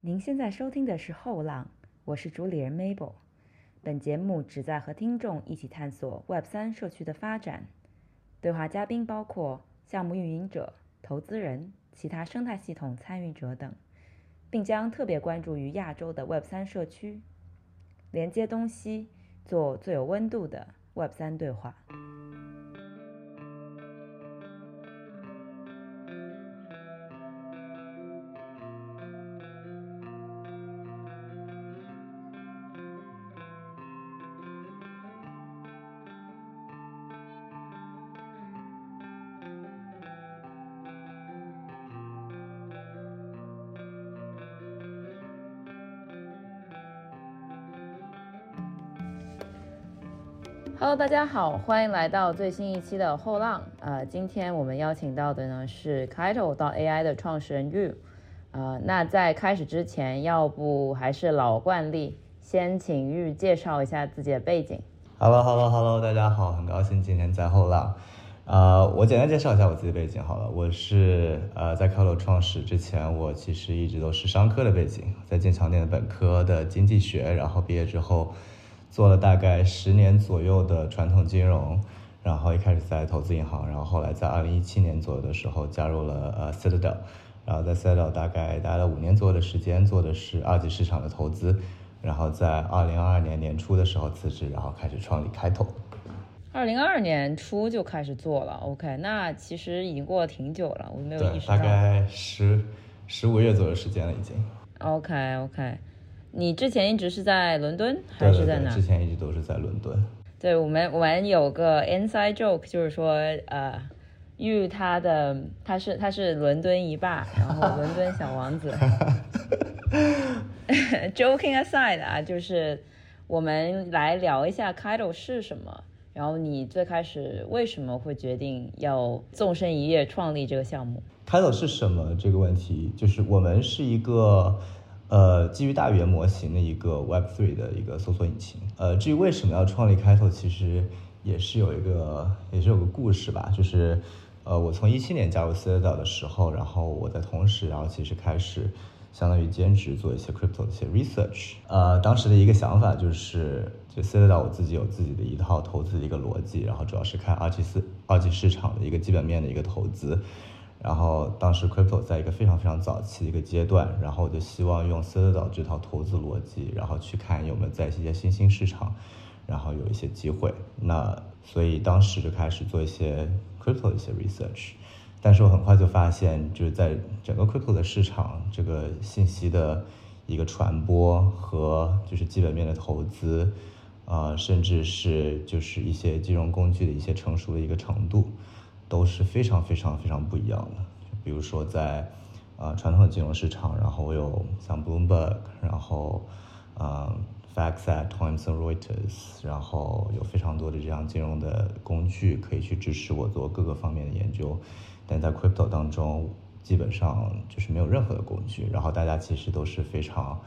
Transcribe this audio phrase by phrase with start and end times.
[0.00, 1.64] 您现在收听的是《后浪》，
[2.04, 3.14] 我是主理人 Mabel。
[3.82, 7.66] 本节目旨在和听众一起探索 Web 三社区的发展。
[8.40, 13.74] 对话嘉宾包括项目运营者、投资人、其他生态系统参与者等，
[14.48, 17.20] 并将特别关注于亚洲的 Web 三社区，
[18.12, 19.08] 连接东西，
[19.44, 21.74] 做最有温度的 Web 三对话。
[50.88, 53.62] Hello，大家好，欢迎来到最新一期的后浪。
[53.80, 57.92] 呃，今天我们邀请到的呢是 Kaito 到 AI 的创始人 Yu。
[58.52, 64.80] 呃，那在开始之前，要不还是老惯例，先请 Yu 介绍一下自己的背景。
[65.18, 67.94] Hello，Hello，Hello，大家好，很高兴今天在后浪。
[68.46, 78.32] 呃，我简单介绍一下我自己背景好了，我是呃在 Kaito 创始之前，我其实一直都是商科的背景，在剑桥念的本科的经济学，然后毕业之后。
[78.90, 81.80] 做了大概十年左右的传统金融，
[82.22, 86.96] 然后一开始在投资银行，然后后来在二零一七年左右的时候加入了呃 Citadel，
[87.44, 91.58] 然后在 Citadel 大概待了五年左右的时间，做的是二级市场的投资，
[92.02, 95.66] 然后在二零二二年年初的时候辞职，然后开始创立开头。
[96.50, 101.56] 二零二二年初就开始做了，OK，那其实已经过了挺久了，我没有意识到。
[101.56, 102.64] 大概十
[103.06, 104.34] 十五月左右时间了已经。
[104.80, 105.78] OK OK。
[106.30, 108.70] 你之前一直是在伦敦还是在哪？
[108.70, 109.96] 之前一直都是在伦敦。
[110.38, 113.14] 对我们，我们有个 inside joke，就是说，
[113.46, 113.80] 呃，
[114.36, 118.70] 玉他的他是他是伦敦一霸，然后伦敦小王子。
[121.16, 122.84] Joking aside 啊，就是
[123.26, 125.82] 我们来聊一下 Kido 是什么，
[126.12, 134.60] 然后你最开始为什么会决定要纵身一跃创立这个项目？Kido 是什么这个问题，就是我们是一个。
[135.08, 138.60] 呃，基于大语言模型的一个 Web3 的一个搜索引擎。
[138.76, 140.84] 呃，至于为什么要创立开头，其实
[141.22, 143.50] 也是有一个，也是有个故事吧。
[143.56, 144.00] 就是，
[144.44, 148.70] 呃，我从一七年加入 Citadel 的时候，然后我在同时，然后其实开始
[149.12, 151.54] 相当于兼职做一些 crypto 的一些 research。
[151.68, 160.20] 呃，当时的一个想法就是，就 Citadel 我自己有自己的一套投资的一个逻辑，然后主要是看二级市二级市场的一个基本面的一个投资。
[160.80, 168.94] 然后当时 crypto 在一个非常非常早期的一个阶段，然后我就希望用 Citadel 这套投资逻辑，然后去看有没有在一些新兴市场，
[169.44, 170.54] 然后有一些机会。
[170.76, 173.28] 那所以当时就开始做一些
[173.60, 174.74] crypto 的一些 research，
[175.20, 179.84] 但是我很快就发现，就是在整个 crypto 的市场，这个信息的
[180.26, 183.52] 一个传播和就是基本面的投资，
[184.04, 188.28] 啊，甚至是就是一些金融工具的一些成熟的一个程度。
[188.88, 190.84] 都是非常非常非常不一样的。
[191.24, 192.10] 比如说在，
[192.56, 196.26] 呃，传统的金融市场，然后我有像 Bloomberg，然后，
[196.74, 197.14] 呃
[197.54, 204.58] ，FactSet、Thomson Reuters，然后有非常多的这样金融的工具可以去支持我做各个方面的研究。
[205.06, 206.30] 但在 Crypto 当中，
[206.62, 208.66] 基本上就是没有任何的工具。
[208.72, 210.40] 然后大家其实都是非常，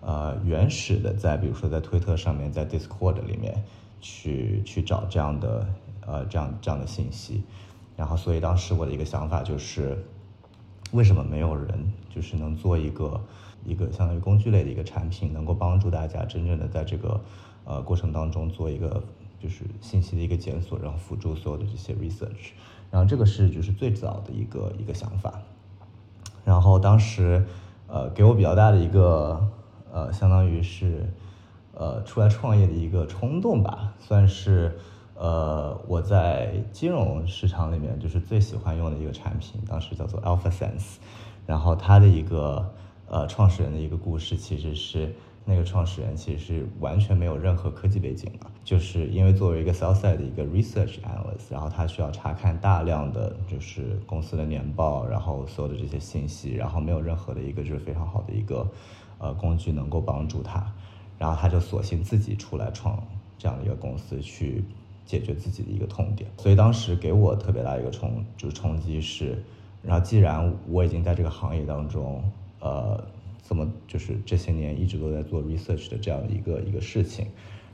[0.00, 3.62] 呃，原始的，在比如说在推特上面，在 Discord 里面
[4.00, 5.66] 去去找这样的，
[6.06, 7.42] 呃，这样这样的信息。
[7.98, 9.98] 然后，所以当时我的一个想法就是，
[10.92, 13.20] 为什么没有人就是能做一个
[13.64, 17.20] 一个相当于工具类的一个产品，能够帮助大家真正的在这个
[17.64, 19.02] 呃过程当中做一个
[19.42, 22.52] 就是信息的一个检索，然后辅助所有的这些 research。
[22.88, 25.42] 然后这个是就是最早的一个一个想法。
[26.44, 27.44] 然后当时
[27.88, 29.44] 呃给我比较大的一个
[29.92, 31.12] 呃相当于是
[31.74, 34.78] 呃出来创业的一个冲动吧，算是。
[35.20, 40.98] 呃，我在金融市场里面就是最喜欢用的一个产品，当时叫做 Alpha Sense，
[41.44, 42.72] 然后它的一个
[43.08, 45.12] 呃创始人的一个故事，其实是
[45.44, 58.64] 那个创始人其实是完全没有任何科技背景的，就是因为作为一个 sell side 的一个 research analyst，然后他需要查看大量的就是公司的年报，然后所有的这些信息，然后没有任何的一个就是非常好的一个
[59.18, 60.72] 呃工具能够帮助他，
[61.18, 63.02] 然后他就索性自己出来创
[63.36, 64.62] 这样的一个公司去。
[65.08, 69.42] 解决自己的一个痛点，所以当时给我特别大一个冲，就是冲击是，
[69.82, 72.22] 然后既然我已经在这个行业当中，
[72.60, 73.02] 呃，
[73.42, 77.26] 这么就是这些年一直都在做 research 的这样的一个一个事情，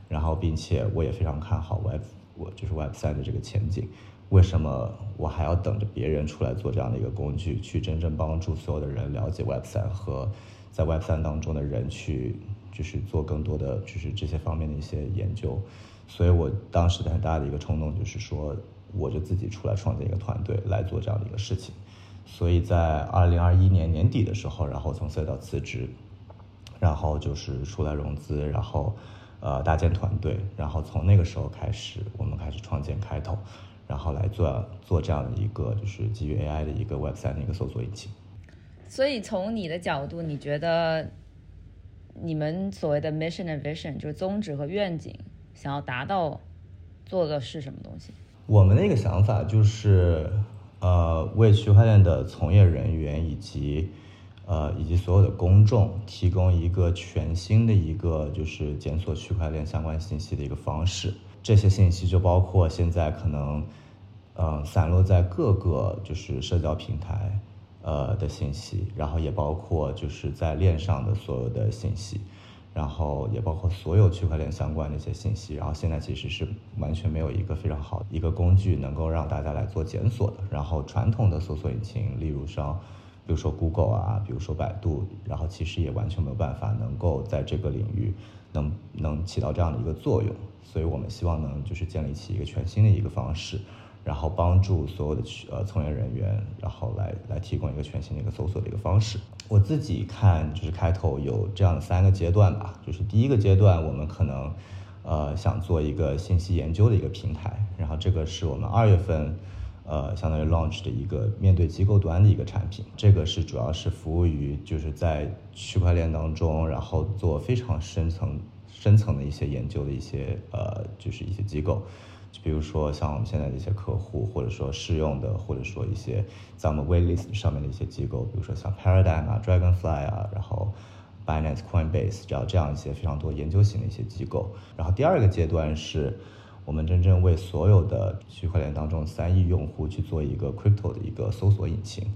[0.07, 2.03] 然后并且我也非常看好 Web，
[2.37, 3.85] 我就是 Web 三的这个前景，
[4.29, 10.31] 为什么我还要等着别人出来做这样的一个工具，去真正帮助所有的人了解 Web 三和
[10.71, 12.37] 在 Web 三当中的人去，
[12.71, 15.61] 就是做更多的就是这些方面的一些研究。
[16.07, 18.55] 所以我当时的很大的一个冲动就是说，
[18.97, 21.73] 我就自己出来创建一个团队来做这样的一个事情。
[22.25, 25.87] 所以在二零二一年年底的时候，然后从赛道辞职，
[26.79, 28.95] 然后就是出来融资，然后
[29.41, 33.37] 呃搭建团队，然后从那个时候开始，我们开始创建开头，
[33.87, 38.11] 然后来做做这样的一个就是基于 AI 的一个 Web 三的一个搜索引擎。
[38.87, 41.11] 所以从你的角度，你觉得
[42.21, 45.13] 你们所谓的 mission and vision 就是宗旨和愿景，
[45.55, 46.39] 想要达到
[47.07, 48.13] 做的是什么东西？
[48.45, 50.29] 我们的一个想法就是。
[50.81, 53.89] 呃，为区块链的从业人员以及
[54.45, 61.11] 呃以及所有的公众提供一个全新的一个就是检索区块链相关信息的一个方式。
[61.41, 63.65] 这些信息就包括现在可能
[64.35, 67.39] 嗯散落在各个就是社交平台
[67.81, 72.21] 呃的信息，然后也包括就是在链上的所有的信息。
[72.75, 76.45] 然后也包括所有区块链相关的一些信息，然后现在其实是
[76.77, 80.37] 完全没有一个非常好的一个工具能够让大家来做检索的。
[80.51, 82.77] 然后传统的搜索引擎，例如像，
[83.25, 88.13] 比如说 Google 啊，比如说百度，然后其实也完全没有办法能够在这个领域
[88.51, 90.35] 能能起到这样的一个作用。
[90.61, 93.57] 所以我们希望能就是建立起一个全新的一个方式。
[94.05, 99.19] 然后帮助所有的呃从业人员，然后来来提供一个全新的一个搜索的一个方式。
[99.47, 104.53] 我自己看就是开头有这样的三个阶段吧，就是第一个阶段我们可能
[105.03, 109.35] 呃想做一个信息研究的一个平台，然后这个是我们二月份
[109.85, 118.39] 呃相当于 launch 的一个面对机构端的一个产品，这个是主要是服务于就是在区块链当中，然后做非常深层
[118.71, 121.81] 深层的一些研究的一些呃就是一些机构。
[122.43, 126.23] 比如说像我们现在的一些客户，或者说试用的，或者说一些
[126.55, 130.73] 在我们 waitlist 上面的一些机构，比如说像 Paradigm 啊、Dragonfly 啊，然后
[131.25, 134.51] Binance、Coinbase，只要这样一些非常多研究型的一些机构。
[134.77, 136.19] 然后第二个阶段是
[136.65, 142.07] 我们真正为所有的区块链当中三亿用户去做一个 crypto 的一个搜索引擎。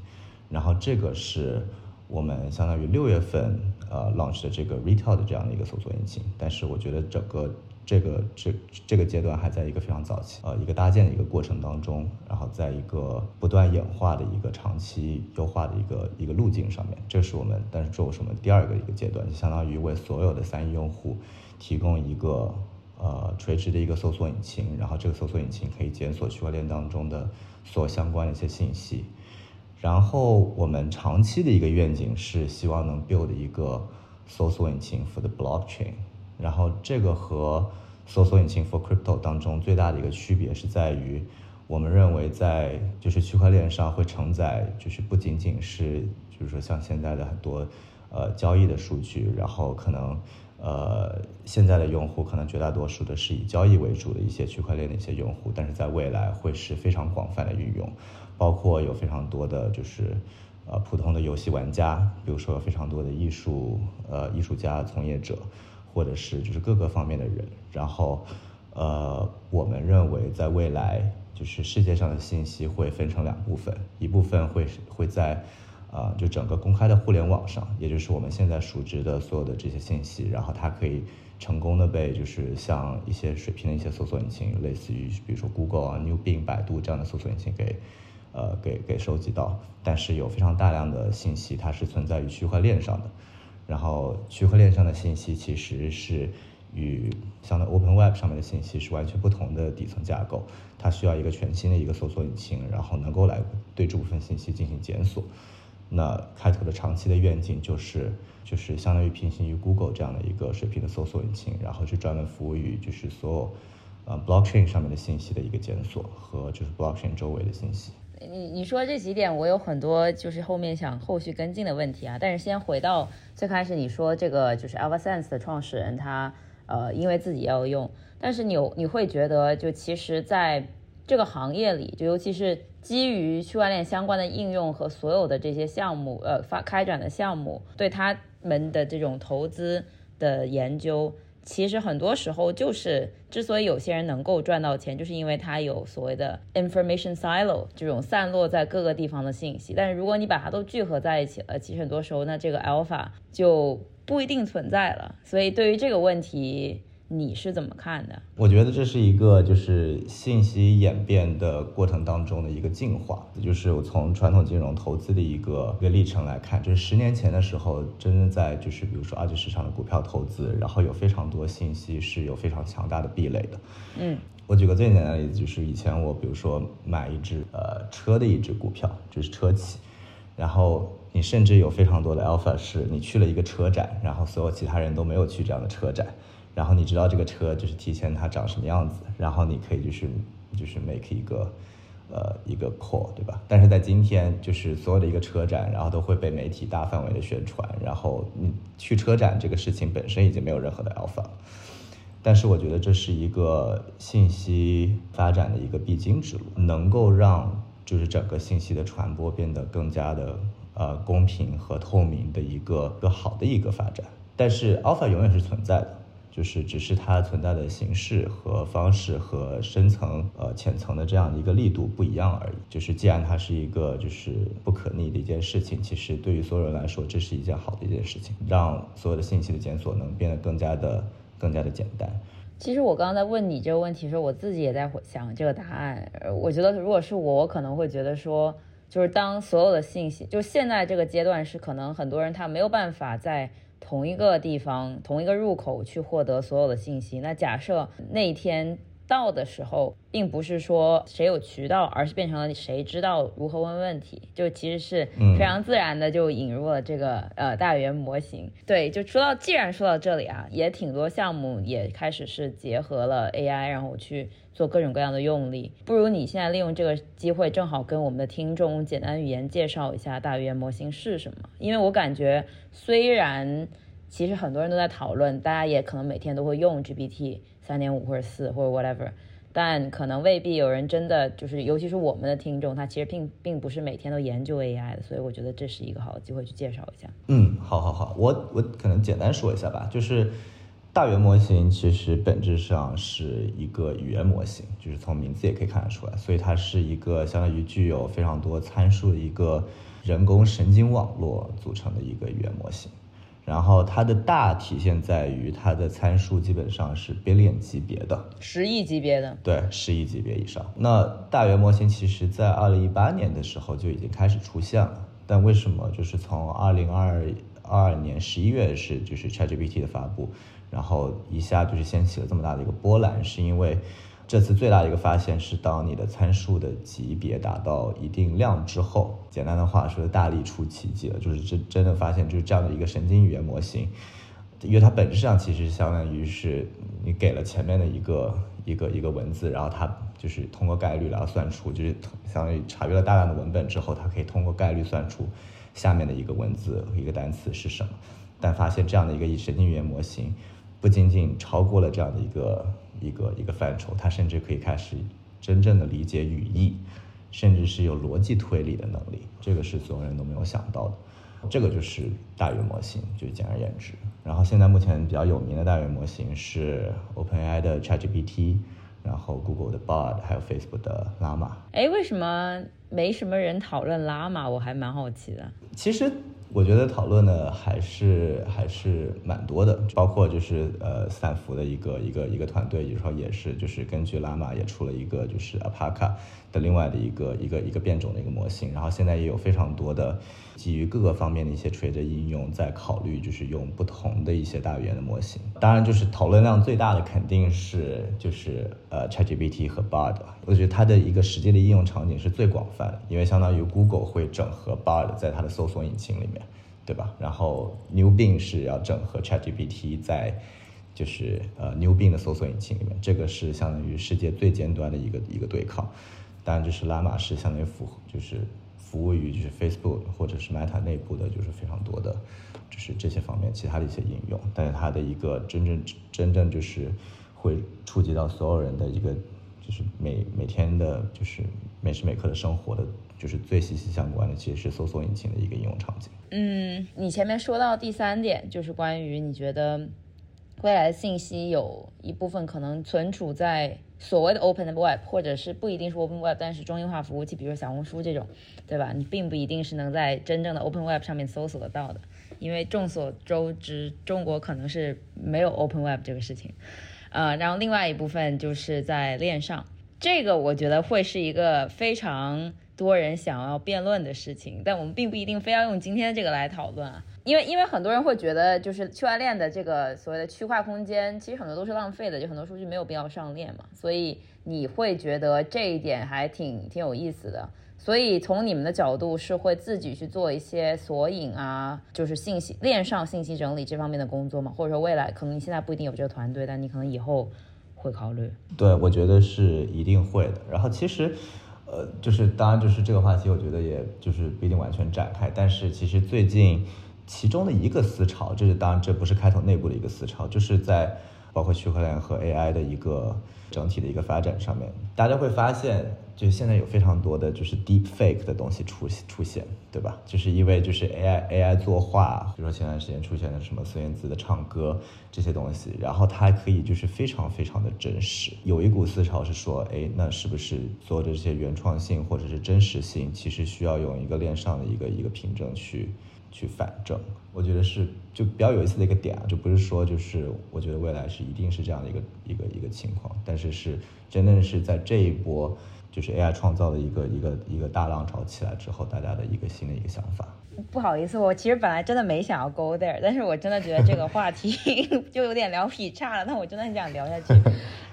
[0.49, 1.65] 然后这个是
[2.07, 6.23] 我们相当于六月份呃 launch 的这个 retail 的这样的一个搜索引擎。
[6.37, 7.53] 但是我觉得整个
[7.89, 8.53] 这个这
[8.85, 21.17] 这个阶段还在一个非常早期，呃，一个搭建的一个过程当中，然后在一个不断演化的一个长期优化的一个一个路径上面，这是我们，但是这是我们第二个一个阶段，就相当于为所有的三亿用户
[21.57, 22.53] 提供一个
[22.99, 27.27] 呃垂直的一个搜索引擎，然后这个搜索引擎可以检索区块链当中的
[27.63, 29.05] 所相关的一些信息，
[29.81, 33.87] 然后我们长期的一个愿景是希望能 build 一个
[34.27, 35.93] 搜索引擎 for the blockchain。
[36.41, 37.69] 然后这个和
[38.05, 41.23] 搜索引擎 for crypto 当中最大的一个区别是在于，
[41.67, 46.01] 我们认为在就是区块链上会承载就是不仅仅是
[46.31, 47.67] 就是说像现在的很多
[48.09, 50.17] 呃交易的数据，然后可能
[50.59, 57.91] 呃现在的用户可能绝大多数的是以交易为主的一些区块链的一些用户，但是在未来会是非常广泛的运用，
[58.37, 60.17] 包括有非常多的就是
[60.65, 65.37] 呃普通的游戏玩家，比如说有非常多的艺术呃艺术家从业者。
[65.93, 68.25] 或者是就是各个方面的人，然后，
[68.73, 71.01] 呃，我们认为在未来，
[71.33, 75.43] 就是世界上的信息会分成两部分，一部分会会在，
[75.91, 81.03] 啊，就整个公开的互联网上，也就是我们现在熟知的所有的这些信息，然后它可以
[81.39, 87.75] 成功的被就是像一些水平的一些搜索引擎，类似于比如说 Google 啊、New Bing、百度这样的搜索引擎给，
[88.31, 93.09] 呃，给给收集到，但是有非常大量的信息，它是存在于区块链上的。
[93.69, 96.27] 然后区块链上的信息其实是
[96.73, 97.11] 与
[97.43, 100.43] 相当于 Open Web 上面的信息是完全不同的底层架构，
[100.79, 103.39] 它需要一个全新的一个搜索引擎，然后能够来
[103.75, 105.23] 对这部分信息进行检索。
[105.87, 108.11] 那开头的长期的愿景就是
[108.43, 113.53] 就是相当于平行于 Google 这样的一个水平的搜索引擎，然后是专门服务于就是所有
[114.05, 117.91] 呃 Blockchain 上面的信息的一个检索和就是 Blockchain 周围的信息。
[118.21, 122.17] 你你说这几点，我有很多就是后面想后续跟进的问题啊。
[122.19, 126.33] 但是先回到最开始，你说这个就是 AlphaSense 的创始人，他
[126.65, 130.67] 呃因为自己要用，但是你你会觉得就其实在
[131.07, 139.85] 这个行业里，就尤其是基于区块链相关的应用和所有的这些项目呃发开展的项目，对他们的这种投资
[140.19, 141.13] 的研究。
[141.49, 149.73] 其实很多时候就是，之所以有些人能够赚到钱，就是因为他有所谓的 information silo 这种散落在各个地方的信息。
[149.75, 155.15] 但是如果你把它都聚合在一起了，其实很多时候那这个 alpha 就不一定存在了。
[155.23, 158.21] 所以对于这个问题，你是怎么看的？
[158.35, 173.59] 我觉得这是一个就是信息演变的过程当中的一个进化，就是我从传统金融投资的一个一个历程来看，就是十年前的时候，真正在就是比如说二级市场的股票投资，然后有非常多信息是有非常强大的壁垒的。
[173.97, 179.79] 嗯，我举个最简单的例子，就是以前我比如说买一只呃车的一只股票，就是车企，
[180.35, 186.05] 然后你甚至有非常多的 alpha 是你去了一个车展，然后所有其他人都没有去这样的车展。
[186.55, 190.09] 然后你知道这个车就是提前它长什么样子，然后你可以就是
[190.57, 191.49] 就是 make 一个
[192.11, 193.39] 呃一个 call，对吧？
[193.47, 201.23] 但是在今天，就是所有的一个车展，然后都会被媒体大范围的宣传，然后你去车展这个事情本身已经没有任何的 alpha，
[202.21, 210.37] 但是我觉得这是一个信息发展的一个必经之路，能够让就是整个信息的传播变得更加的
[210.73, 215.98] 呃公平和透明的一个个好的一个发展，但是 alpha 永远是存在的。
[216.31, 222.55] 就是只是它存在的形式和方式和深层呃浅层的这样的一个力度不一样而已。
[222.69, 224.33] 就是既然它是一个就是
[224.63, 231.03] 不可逆的一件事情，其实对于所有人来说，这是一件好的一件事情，让所有的信息的检索能变得更加的
[231.37, 232.09] 更加的简单。
[232.59, 236.11] 其实我刚刚在问你这个问题的时候，我自己也在想这个答案。
[236.41, 238.55] 我觉得如果是我，我可能会觉得说，
[238.87, 243.49] 就是当所有的信息，就现在这个阶段是可能很多人他没有办法在。
[243.79, 247.19] 同一个地方，同一个入口去获得所有的信息。
[247.19, 255.07] 那假设那一天到的时候，并不是说谁有渠道，而是变成了谁知道如何问问题，就其实是
[255.37, 258.51] 非常自然的就引入了这个呃大语言模型。
[258.65, 264.29] 对，就说到既然说到这里啊，也挺多项目也开始是结合了 AI，然后去。
[264.59, 271.47] 做各种各样的用力，不如你现在利用这个机会，正好跟我们的听众简单语言介绍一下大语言模型是什么。
[271.59, 273.69] 因为我感觉，虽然
[274.09, 279.11] 其实很多人都在讨论，大家也可能每天都会用 GPT 三点五或者四或者 whatever，
[279.53, 287.09] 但可能未必有人真的就是，尤其是我们的听众，他其实并并不是每天都研究 AI 的，所以我觉得这是一个好的机会去介绍一下。
[287.29, 290.29] 嗯，好好好，我我可能简单说一下吧，就是。
[290.91, 299.63] 大语言模型其实本质上是一个语言模型，就是从名字也可以看得出来，所以它是一个相当于具有非常多参数的一个
[300.03, 302.91] 人工神经网络组成的一个语言模型。
[303.45, 310.65] 然后它的大体现在于它的参数基本上是 billion 级别的，十亿级别的，对，十亿级别以上。
[310.75, 317.23] 那大语言模型其实在二零一八年的时候就已经开始出现了，但为什么就是从二零二
[317.63, 320.29] 二年十一月是就是 ChatGPT 的发布？
[320.69, 323.77] 然后一下就是掀起了这么大的一个波澜，是因为
[324.27, 333.89] 这次最大的一个发现是，当你的参数的级别达到一定量之后，简单的话说，大力出奇迹了，就是真真的发现就是这样的一个神经语言模型，
[334.61, 336.67] 因为它本质上其实相当于是
[337.03, 341.95] 你给了前面的一个一个一个文字，然后它就是通过概率来算出，就是
[342.31, 345.27] 相当于查阅了大量的文本之后，它可以通过概率算出
[345.73, 347.89] 下面的一个文字一个单词是什么，
[348.39, 350.35] 但发现这样的一个神经语言模型。
[350.81, 354.95] 不仅仅超过了这样的一个一个一个范畴，它甚至可以开始
[355.41, 356.77] 真正的理解语义，
[357.31, 359.23] 甚至是有逻辑推理的能力。
[359.41, 360.93] 这个是所有人都没有想到的。
[361.49, 362.03] 这个就是
[362.37, 363.93] 大语言模型，就简而言之。
[364.23, 368.57] 然后现在目前比较有名的大语言模型是 OpenAI 的 ChatGPT，
[369.03, 371.51] 然后 Google 的 Bard，还有 Facebook 的 Llama。
[371.71, 374.49] 哎，为什么没什么人讨论 Llama？
[374.49, 375.51] 我还蛮好奇的。
[375.75, 376.11] 其实。
[376.51, 386.13] 我觉得讨论的还是还是蛮多的，包括就是呃斯坦福的一个一个一个团队，有时候也是就是根据拉玛也出了一个就是 Apaca
[386.51, 390.19] 的另外的一个一个一个变种的一个模型，然后现在也有非常多的
[390.59, 395.41] 基于各个方面的一些垂直应用在考虑，就是用不同的一些大语言的模型。
[395.61, 406.41] 当然，就是讨论量最大的肯定是就是呃 ChatGPT 和 Bard，我觉得它的一个实际的应用场景是最广泛的，因为相当于 Google 会整合 Bard 在它的搜索引擎里面。
[406.85, 407.13] 对吧？
[407.19, 410.33] 然后 New Bing 是要整合 ChatGPT 在，
[410.95, 415.87] 就是呃 New Bing 的搜索引擎里面，这个是相当于世界最尖端的一个一个对抗。
[416.43, 418.37] 当然，就是拉玛是相当于符合就是
[418.89, 422.15] 服务于就是 Facebook 或者是 Meta 内部的，就是非常多的，
[422.69, 424.39] 就是这些方面其他的一些应用。
[424.53, 426.91] 但是它的一个真正真正就是
[427.35, 429.13] 会触及到所有人的一个，
[429.61, 431.43] 就是每每天的，就是
[431.81, 432.83] 每时每刻的生活的。
[433.19, 436.09] 就是最息息相关的，其实是搜索引擎的一个应用场景。
[436.31, 439.89] 嗯，你前面说到第三点，就是关于你觉得
[440.61, 448.27] 未来的信息有一部分可能存储在所谓的 Open Web，或者是不一定是 Open Web，但是中心化服务器，比如小红书这种，
[448.67, 448.91] 对吧？
[448.93, 452.01] 你并不一定是能在真正的 Open Web 上面搜索得到的，
[452.39, 456.53] 因为众所周知，中国可能是没有 Open Web 这个事情。
[457.11, 459.65] 呃，然后另外一部分就是在链上，
[459.99, 477.49] 这个我觉得会是一个非常多人想要辩论的事情，但我们并不一定非要用今天这个来讨论啊，因为因为很多人会觉得就是区块链的这个所谓的区块空间，其实很多都是浪费的，就很多数据没有必要上链嘛，所以你会觉得这一点还挺挺有意思的。
[477.77, 484.53] 所以从你们的角度是会自己去做一些索引啊，就是信息链上信息整理这方面的工作吗？
[484.55, 487.29] 或者说未来可能你现在不一定有这个团队，但你可能以后
[487.75, 488.29] 会考虑？
[488.57, 490.41] 对，我觉得是一定会的。
[490.51, 491.15] 然后其实，
[491.65, 495.31] 呃，就是当然就是这个话题，我觉得也就是不一定完全展开。
[495.33, 496.65] 但是其实最近
[497.09, 500.95] 其中的一个思潮，这是当然这不是开头内部的一个思潮，就是在
[501.33, 505.97] 包括区块链和 AI 的一个整体的一个发展上面，大家会发现。
[506.19, 509.97] 就现在有非常多的就是 deep fake 的东西出出现，对吧？
[510.05, 514.77] 就是因为就是 AI AI 作画，比如说前段时间出现的什么孙燕姿的唱歌
[515.13, 518.33] 这些东西，然后它还可以就是非常非常的真实。
[518.43, 525.89] 有一股思潮是说，哎，那是不是所有的这些原创性或者是真实性，其实需要用一个链上的一个一个凭证去
[526.31, 526.99] 去反证？
[527.33, 533.77] 我觉得是就比较有意思的一个点啊，就不是说就是我觉得未来是一定是这样的一个一个一个情况，但是是
[534.09, 535.57] 真的是在这一波。
[535.91, 540.27] 就是 AI 创造的一个一个一个大浪潮起来之后，大家的一个新的一个想法。
[540.69, 544.51] 不好意思，我其实本来真的没想要 go there，但是我真的觉得这个话题
[545.11, 546.23] 就有点聊劈叉了。
[546.27, 547.33] 但我真的很想聊下去。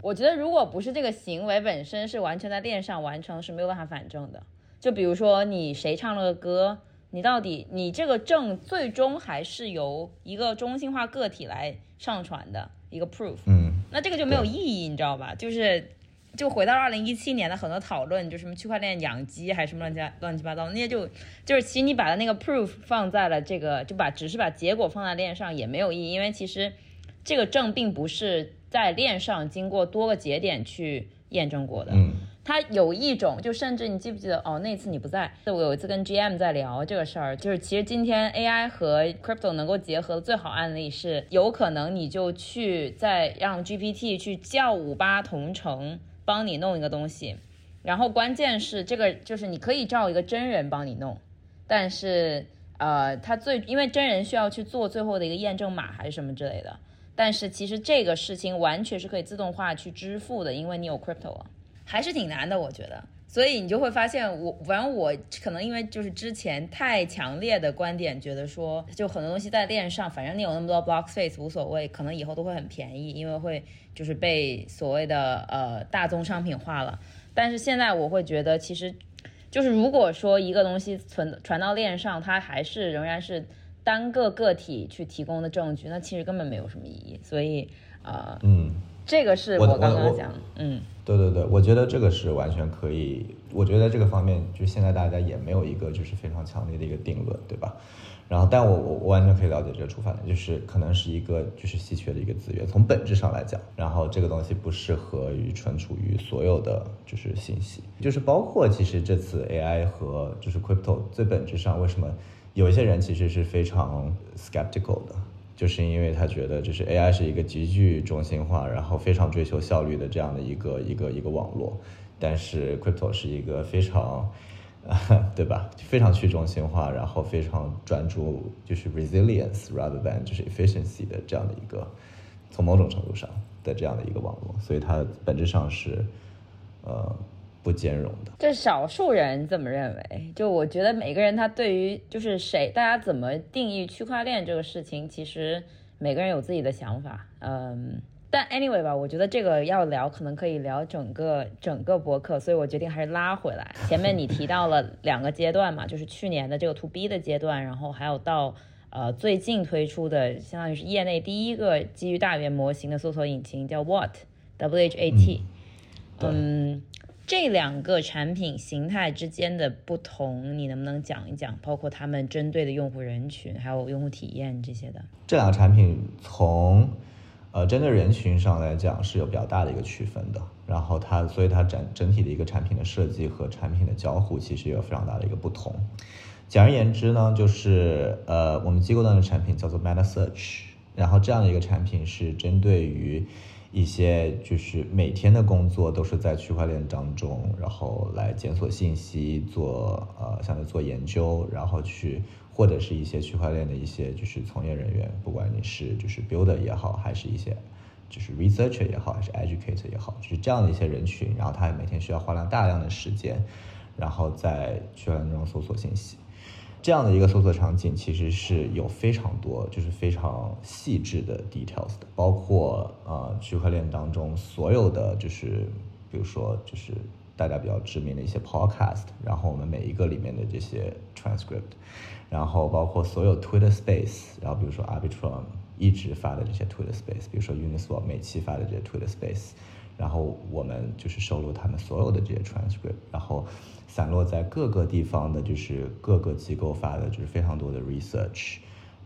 [0.03, 4.43] 我觉得如果不是这个行为本身是完全在链上完成，是没有办法反证的。
[4.79, 6.79] 就比如说你谁唱了个歌，
[7.17, 13.39] 你到底你这个证最终还是由一个中心化个体来上传的一个 proof。
[13.47, 15.35] 嗯，那这个就没有意义，你知道吧？
[15.35, 15.91] 就是。
[16.37, 21.09] 就回到二零一七年的很多讨论，就什么区块链养鸡还是什么乱七乱七八糟那些，就
[21.47, 26.75] 就是其实你把它那个 proof 放在了这个，就把只是把结果放在链上也没有意义，因为其实
[27.25, 31.93] 这个证并不是在链上经过多个节点去验证过的。
[31.95, 32.13] 嗯，
[32.47, 45.99] 它有一种，就甚至你记不记得哦，那次你不在，我有一次跟 GM 在聊这个事儿，就是其实今天 AI 和 crypto 能够结合的最好案例是，有可能你就去再让 GPT 去叫五八同城。
[46.25, 47.37] 帮你弄一个东西，
[47.85, 51.17] 然后关键是这个就是你可以照一个真人帮你弄，
[51.69, 52.45] 但是
[52.79, 56.77] 呃，他最因为真人需要去做最后的一个验证码还是什么之类的，
[57.15, 61.47] 但是其实这个事情完全是可以自动化去支付的，因为你有 crypto 啊，
[61.87, 63.03] 还是挺难的，我觉得。
[63.29, 73.63] 所以你就会发现，我反正我可能因为就是之前太强烈的观点，觉得说就很多东西在链上，反正你有那么多 block space 无所谓，可能以后都会很便宜，因为会
[73.95, 76.99] 就是被所谓的呃大宗商品化了。
[77.35, 78.95] 但是现在我会觉得，其实
[79.51, 83.47] 就是如果说一个东西存传到链上，它还是仍然是
[83.85, 87.21] 单个个体去提供的证据，那其实根本没有什么意义。
[87.23, 87.69] 所以
[88.03, 88.73] 呃，嗯。
[89.07, 93.25] 这个是我刚刚讲，嗯，对对对，我觉得这个是完全可以。
[93.53, 97.75] 我觉得这个方面，就现在大家也没有一个就是非常强烈的一个定论，对吧？
[98.29, 112.13] 然后，但我我我完全可以了解这个出发点，就是可能是一个就是稀缺的一个资源，从本质上来讲，然后这个东西不适合于存储于所有的就是信息，就是包括其实这次 AI 和就是 crypto 最本质上为什么
[112.55, 115.15] 有一些人其实是非常 skeptical 的。
[115.57, 121.77] 就是因为他觉得，就是 AI 是一个极具中心化，然后非常追求效率的这样的一个一个一个网络，
[122.21, 124.31] 但是 Crypto 是一个非常，
[125.35, 125.71] 对吧？
[125.79, 131.91] 非常去中心化，然后非常专注就是 resilience rather than 就是 efficiency 的这样的一个，
[132.51, 133.29] 从某种程度上
[133.65, 136.05] 的这样的一个网络，所以它本质上是，
[136.85, 137.17] 呃。
[137.67, 140.33] 不兼容的，这少数人这么认为。
[140.37, 145.61] 就我觉得每个人他对于就是谁，大家怎么定义区块链这个事情，其实
[145.99, 147.27] 每个人有自己的想法。
[147.41, 148.01] 嗯，
[148.31, 153.75] 但 anyway 吧，我觉得这个要聊，可能可以聊整个整个博客，所以我决定还是拉回来。
[153.89, 158.55] 前面你提到了两个阶段嘛， 就是去年的这个 to B 的阶段，然后还有到
[158.91, 165.43] 呃最近推出的，相当于是业内第一个基于大语言模型的搜索引擎，叫 What，W H A T。
[166.21, 166.81] 嗯。
[167.27, 171.59] 这两个产品形态之间的不同，你能不能讲一讲？
[171.61, 175.05] 包括他们针对的用户人群，还有用户体验这些的。
[175.27, 176.89] 这两个产品从
[177.51, 180.41] 呃针对人群上来讲是有比较大的一个区分的。
[180.69, 185.75] 然后它，所以它整整体的一个产品的设计和产品的交互其实有非常大的一个不同。
[186.47, 190.61] 简而言之呢，就是呃我们机构端的产品叫做 Meta Search，
[190.95, 193.27] 然后这样的一个产品是针对于。
[193.77, 202.23] 一些就是每天的工作都是在区块链当中，然后来检索信息，做呃，像是做研究，然后去
[202.55, 207.55] 或者是一些区块链的一些就是从业人员，不管你是就是 builder 也好，还是一些
[208.09, 213.45] 就是 researcher 也好，还是 educator 也好，就是这样的一些人群，然后他每天需要花量大量的时间，
[213.95, 216.17] 然后在区块链中搜索信息。
[216.87, 225.69] 这样的一个搜索场景其实是有非常多，就是非常细致的 details 的，包括呃区块链当中所有的就是，
[226.13, 226.93] 比如说就是
[227.37, 231.75] 大家比较知名的一些 podcast，然后我们每一个里面的这些 transcript，
[232.31, 235.43] 然后包括所有 Twitter Space，然后比如说 Arbitrum
[235.79, 239.55] 一直发的这些 Twitter Space，比如说 Uniswap 每期发的这些 Twitter Space，
[239.97, 243.47] 然后我们就是收录他们所有的这些 transcript，然后。
[243.89, 248.59] 散落在各个地方的，就是各个机构发的，就是非常多的 research，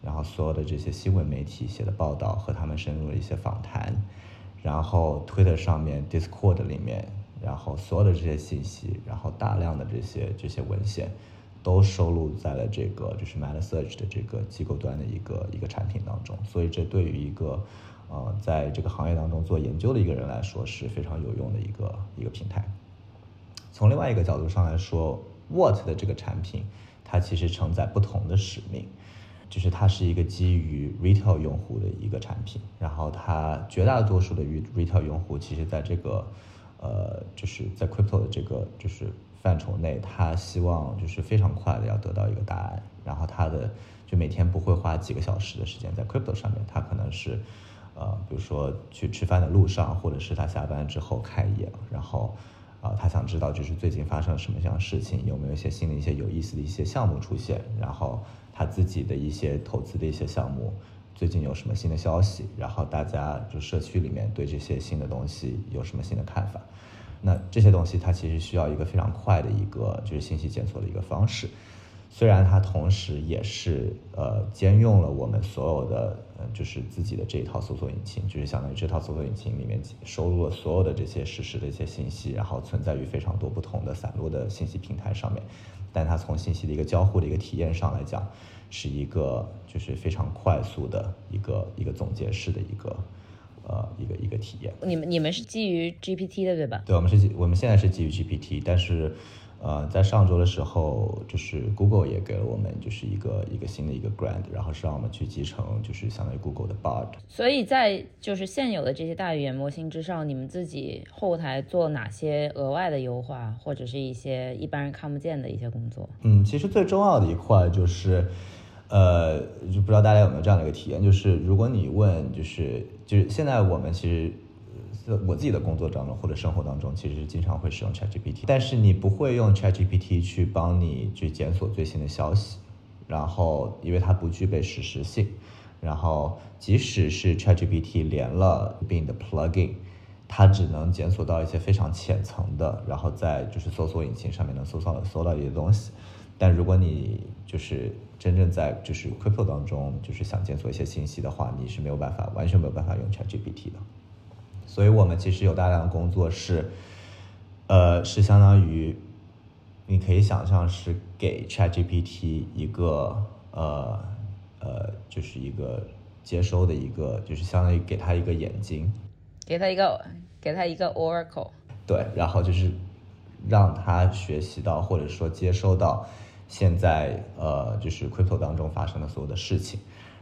[0.03, 3.95] 然后所有的这些新闻媒体写的报道和他们深入的一些访谈，
[4.63, 7.07] 然后 Twitter 上面 Discord 里面，
[7.41, 11.09] 然后所有的这些信息，然后大量的这些这些文献，
[11.63, 16.37] 都收录在了这个就是 Meta Search 的这个机构端的一个一个产品当中。
[16.45, 17.63] 所以这对于一个
[18.11, 22.63] 呃在这个行业当中做研究的一个人来说是非常有用的一个一个平台。
[23.73, 26.65] 从另外一个角度上来说，What 的这个产品，
[27.05, 28.87] 它其实承载不同的使命，
[29.49, 36.27] 就是它是一个基于 retail 用户的一个产品，然后它绝大多数的 retail 用户，其实在这个，
[36.79, 39.07] 呃，就是在 crypto 的这个就是
[39.41, 43.71] 范畴内，他希望就是非常快的要得到一个答案，然后他的
[44.07, 47.41] 就每天不会花几个小时的时间在 crypto 上面，他可能是，
[48.01, 52.35] 呃，比如说去吃饭的路上，或者是他下班之后看一眼，然后。
[52.83, 58.19] 啊，他想知道就是最近发生了什么样的事情，有没有一些新的一些有意思的一些项目出现，然后
[58.55, 60.73] 他自己的一些投资的一些项目
[61.15, 66.59] 最近有什么新的消息，然后大家就社区里面对这些新的东西有什么新的看法，
[67.21, 71.51] 那这些东西它其实需要一个非常快的一个就是信息检索的一个方式。
[72.13, 85.41] 虽然它同时也是呃兼用了我们所有的嗯就是自己的这一套搜索引擎，就是相当于这套搜索引擎里面收录了所有的这些实时的一些信息，然后存在于非常多不同的散落的信息平台上面，
[85.93, 88.29] 但它从信息的一个交互的一个体验上来讲，
[88.71, 92.97] 是一个就是非常快速的一个一个总结式的一个
[93.69, 94.75] 呃一个一个体验。
[94.83, 96.83] 你们你们是基于 GPT 的对吧？
[96.85, 99.15] 对，我们是基我们现在是基于 GPT，但是。
[99.63, 107.09] 呃，在上周的时候，就是 Google 也给了我们就是一个一个新的一个 grant，然后是让我们去集成，就是相当于 Google 的 Bard。
[107.29, 116.09] 所以在就是现有的这些大语言模型之上，你们自己后台做哪些额外的优化，或者是一些一般人看不见的一些工作？
[116.23, 118.27] 嗯，其实最重要的一块就是，
[118.89, 124.33] 呃，就不知道大家有没有这样的一个体验，就是如果你问，就是就是现在我们其实。
[125.27, 132.59] 我自己的工作当中或者生活当中，其实是经常会使用 ChatGPT，但是你不会用 ChatGPT 去帮你去检索最新的消息，
[133.07, 135.29] 然后因为它不具备实时性，
[135.81, 139.71] 然后即使是 ChatGPT 连了你的 plugin，
[140.29, 145.91] 它只能检索到一些非常浅层的，然后在就是搜索引擎上面能搜索搜到一些东西，
[146.39, 153.79] 但如果你就是真正在就是 Crypto 当中就是想检索一些信息的话，你是没有办法完全没有办法用 ChatGPT 的。
[154.71, 156.71] 所以我们其实有大量的工作是，
[157.67, 158.97] 呃，是相当于，
[159.87, 163.99] 你可以想象是给 ChatGPT 一个呃
[164.61, 165.85] 呃，就是一个
[166.23, 168.93] 接收的一个，就是相当于给他一个眼睛，
[169.45, 170.01] 给他一个
[170.41, 171.51] 给他一个 Oracle，
[171.85, 172.71] 对，然后就是
[173.49, 176.07] 让他学习到或者说接收到
[176.47, 179.81] 现在呃就是 Crypto 当中发生的所有的事情，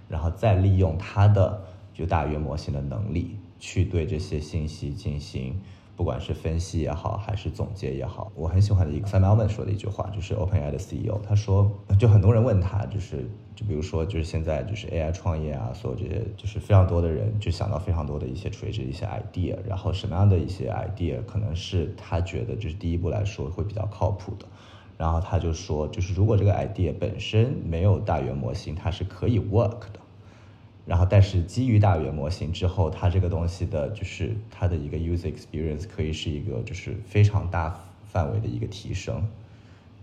[0.09, 3.37] 然后再利用他的就大语言模型的能力。
[3.59, 5.61] 去对这些信息进行，
[5.97, 24.47] 不管是分析也好，还是总结也好，我很喜欢的一个 Sam Altman 说的一句话，就是 OpenAI 的 CEO，他说，就很多人问他，就是就比如说，就是现在就是 AI 创业啊，所有这些就是非常多的人就想到非常多的一些垂直一些 idea，然后什么样的一些 idea 可能是他觉得就是第一步来说会比较靠谱的，
[24.97, 29.98] 然后他就说，就是如果这个 idea 本身没有大语言模型，它是可以 work 的。
[30.89, 39.23] 然后，但是基于大语言模型之后，它这个东西的就是它的一个 user experience 可以是一个就是非常大范围的一个提升。